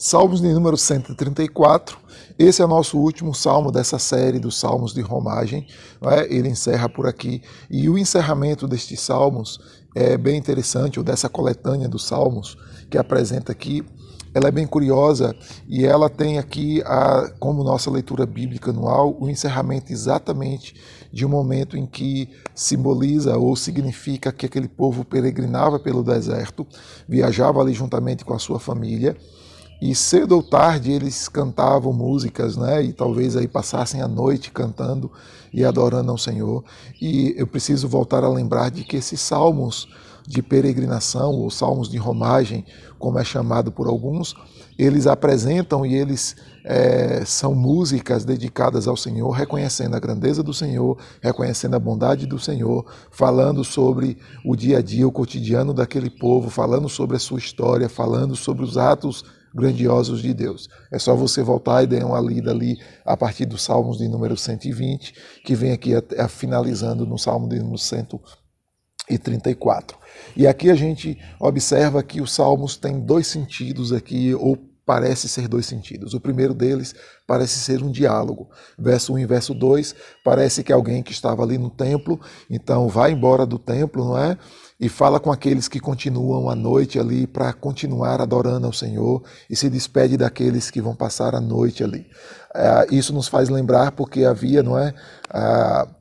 [0.00, 1.98] Salmos de número 134.
[2.38, 5.66] Esse é o nosso último salmo dessa série dos Salmos de Romagem.
[6.02, 6.32] É?
[6.32, 7.42] Ele encerra por aqui.
[7.68, 9.58] E o encerramento destes salmos
[9.96, 12.56] é bem interessante, ou dessa coletânea dos salmos
[12.88, 13.84] que apresenta aqui.
[14.32, 15.34] Ela é bem curiosa
[15.66, 20.76] e ela tem aqui, a, como nossa leitura bíblica anual, o encerramento exatamente
[21.12, 26.64] de um momento em que simboliza ou significa que aquele povo peregrinava pelo deserto,
[27.08, 29.16] viajava ali juntamente com a sua família
[29.80, 32.82] e cedo ou tarde eles cantavam músicas, né?
[32.82, 35.10] E talvez aí passassem a noite cantando
[35.52, 36.64] e adorando ao Senhor.
[37.00, 39.88] E eu preciso voltar a lembrar de que esses salmos
[40.26, 42.64] de peregrinação, ou salmos de romagem,
[42.98, 44.34] como é chamado por alguns,
[44.78, 50.98] eles apresentam e eles é, são músicas dedicadas ao Senhor, reconhecendo a grandeza do Senhor,
[51.22, 56.50] reconhecendo a bondade do Senhor, falando sobre o dia a dia, o cotidiano daquele povo,
[56.50, 59.24] falando sobre a sua história, falando sobre os atos
[59.54, 60.68] grandiosos de Deus.
[60.92, 64.36] É só você voltar e dar uma lida ali a partir dos Salmos de número
[64.36, 69.96] 120, que vem aqui a, finalizando no Salmo de número 134.
[70.36, 75.46] E aqui a gente observa que os Salmos têm dois sentidos aqui, ou parece ser
[75.48, 76.14] dois sentidos.
[76.14, 76.94] O primeiro deles
[77.26, 78.48] parece ser um diálogo.
[78.78, 79.94] Verso 1 e verso 2,
[80.24, 84.38] parece que alguém que estava ali no templo, então vai embora do templo, não é?
[84.80, 89.56] e fala com aqueles que continuam a noite ali para continuar adorando ao Senhor e
[89.56, 92.06] se despede daqueles que vão passar a noite ali.
[92.54, 94.94] É, isso nos faz lembrar porque havia, não é,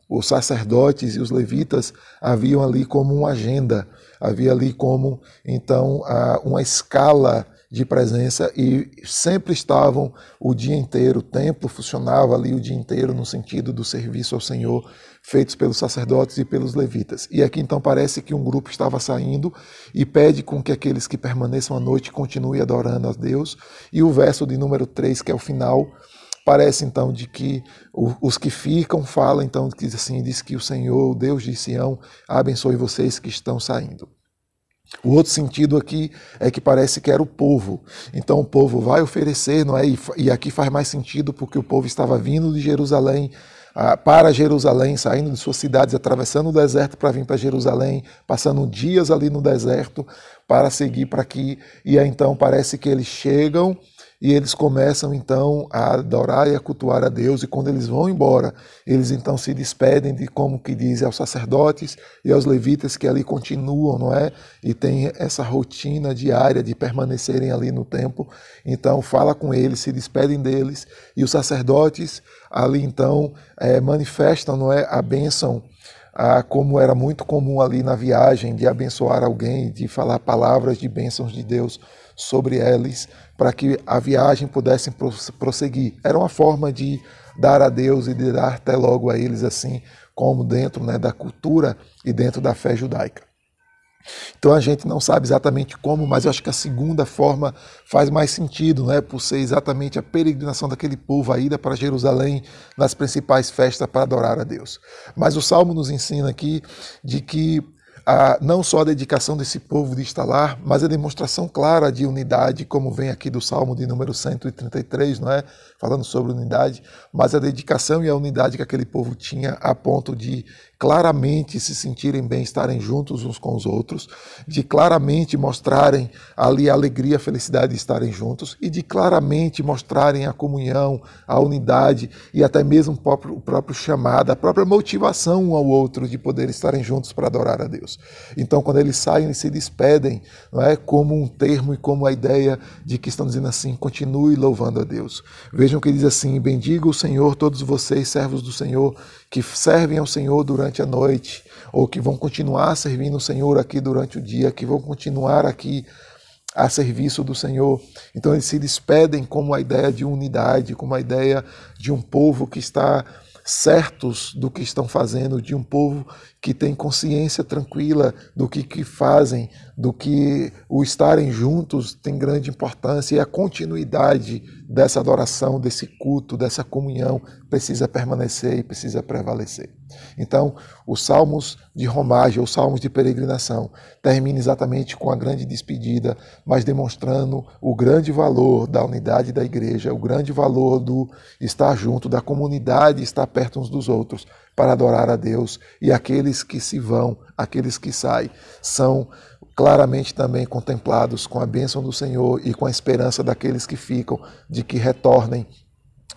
[0.08, 3.88] os sacerdotes e os levitas haviam ali como uma agenda,
[4.22, 6.04] havia ali como então
[6.46, 12.62] uma escala de presença e sempre estavam o dia inteiro, o templo funcionava ali o
[12.62, 14.90] dia inteiro no sentido do serviço ao Senhor,
[15.22, 17.28] feitos pelos sacerdotes e pelos levitas.
[17.30, 19.54] E aqui então parece que um grupo estava saindo
[19.94, 23.58] e pede com que aqueles que permaneçam à noite continuem adorando a Deus.
[23.92, 25.86] E o verso de número 3, que é o final,
[26.46, 27.62] parece então de que
[27.94, 32.00] os que ficam falam então que assim diz que o Senhor, o Deus de Sião,
[32.30, 34.08] abençoe vocês que estão saindo.
[35.04, 37.82] O outro sentido aqui é que parece que era o povo.
[38.14, 39.84] Então o povo vai oferecer, não é?
[40.16, 43.32] E aqui faz mais sentido porque o povo estava vindo de Jerusalém
[44.04, 49.12] para Jerusalém, saindo de suas cidades, atravessando o deserto para vir para Jerusalém, passando dias
[49.12, 50.06] ali no deserto
[50.48, 51.60] para seguir para aqui.
[51.86, 53.78] E aí, então parece que eles chegam
[54.20, 58.10] e eles começam então a adorar e a cultuar a Deus, e quando eles vão
[58.10, 58.54] embora,
[58.86, 63.24] eles então se despedem de como que diz aos sacerdotes e aos levitas que ali
[63.24, 64.32] continuam, não é?
[64.64, 68.28] E tem essa rotina diária de permanecerem ali no templo.
[68.66, 74.74] Então fala com eles, se despedem deles, e os sacerdotes ali então é, manifestam, não
[74.74, 75.64] é, a bênção
[76.20, 80.90] ah, como era muito comum ali na viagem, de abençoar alguém, de falar palavras de
[80.90, 81.80] bênçãos de Deus
[82.16, 83.08] sobre eles,
[83.38, 84.90] para que a viagem pudesse
[85.38, 85.94] prosseguir.
[86.04, 87.00] Era uma forma de
[87.40, 89.84] dar a Deus e de dar até logo a eles, assim
[90.16, 93.22] como dentro né, da cultura e dentro da fé judaica.
[94.38, 97.54] Então a gente não sabe exatamente como, mas eu acho que a segunda forma
[97.86, 102.44] faz mais sentido, né, por ser exatamente a peregrinação daquele povo, a ida para Jerusalém
[102.78, 104.80] nas principais festas para adorar a Deus.
[105.16, 106.62] Mas o Salmo nos ensina aqui
[107.04, 107.64] de que
[108.10, 112.64] a, não só a dedicação desse povo de lá, mas a demonstração clara de unidade,
[112.64, 115.44] como vem aqui do Salmo de número 133, não é?
[115.78, 116.82] Falando sobre unidade,
[117.12, 120.46] mas a dedicação e a unidade que aquele povo tinha a ponto de
[120.80, 124.08] claramente se sentirem bem, estarem juntos uns com os outros,
[124.48, 130.28] de claramente mostrarem ali a alegria, a felicidade de estarem juntos e de claramente mostrarem
[130.28, 135.44] a comunhão, a unidade e até mesmo o próprio, o próprio chamado, a própria motivação
[135.44, 137.97] um ao outro de poder estarem juntos para adorar a Deus.
[138.36, 140.22] Então, quando eles saem e se despedem,
[140.52, 144.36] não é como um termo e como a ideia de que estão dizendo assim: continue
[144.36, 145.24] louvando a Deus.
[145.54, 148.96] Vejam que diz assim: bendiga o Senhor todos vocês, servos do Senhor,
[149.30, 153.80] que servem ao Senhor durante a noite, ou que vão continuar servindo o Senhor aqui
[153.80, 155.86] durante o dia, que vão continuar aqui
[156.58, 157.80] a serviço do Senhor.
[158.16, 161.46] Então eles se despedem como a ideia de unidade, como a ideia
[161.78, 163.06] de um povo que está
[163.48, 166.06] certos do que estão fazendo, de um povo
[166.42, 172.50] que tem consciência tranquila do que, que fazem, do que o estarem juntos tem grande
[172.50, 179.74] importância e a continuidade dessa adoração, desse culto, dessa comunhão precisa permanecer e precisa prevalecer.
[180.18, 180.56] Então,
[180.86, 183.70] os salmos de romagem, os salmos de peregrinação,
[184.02, 189.94] terminam exatamente com a grande despedida, mas demonstrando o grande valor da unidade da igreja,
[189.94, 191.10] o grande valor do
[191.40, 195.60] estar junto, da comunidade estar perto uns dos outros para adorar a Deus.
[195.82, 199.08] E aqueles que se vão, aqueles que saem, são
[199.56, 204.20] claramente também contemplados com a bênção do Senhor e com a esperança daqueles que ficam
[204.48, 205.48] de que retornem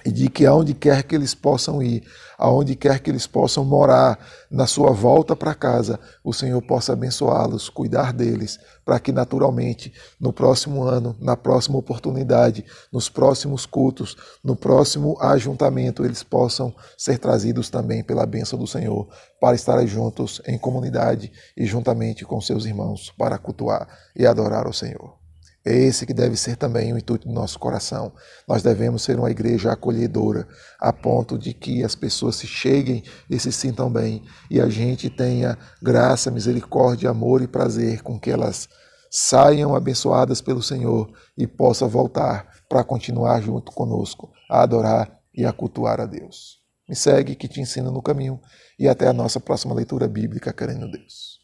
[0.05, 2.03] e de que aonde quer que eles possam ir,
[2.39, 4.19] aonde quer que eles possam morar,
[4.51, 10.33] na sua volta para casa, o Senhor possa abençoá-los, cuidar deles, para que naturalmente no
[10.33, 17.69] próximo ano, na próxima oportunidade, nos próximos cultos, no próximo ajuntamento, eles possam ser trazidos
[17.69, 19.07] também pela bênção do Senhor,
[19.41, 23.87] para estarem juntos em comunidade e juntamente com seus irmãos para cultuar
[24.17, 25.20] e adorar o Senhor.
[25.65, 28.13] É esse que deve ser também o intuito do nosso coração.
[28.49, 30.49] Nós devemos ser uma igreja acolhedora,
[30.79, 35.11] a ponto de que as pessoas se cheguem e se sintam bem, e a gente
[35.11, 38.69] tenha graça, misericórdia, amor e prazer com que elas
[39.11, 45.53] saiam abençoadas pelo Senhor e possa voltar para continuar junto conosco, a adorar e a
[45.53, 46.61] cultuar a Deus.
[46.89, 48.41] Me segue que te ensino no caminho
[48.79, 51.40] e até a nossa próxima leitura bíblica, querendo Deus.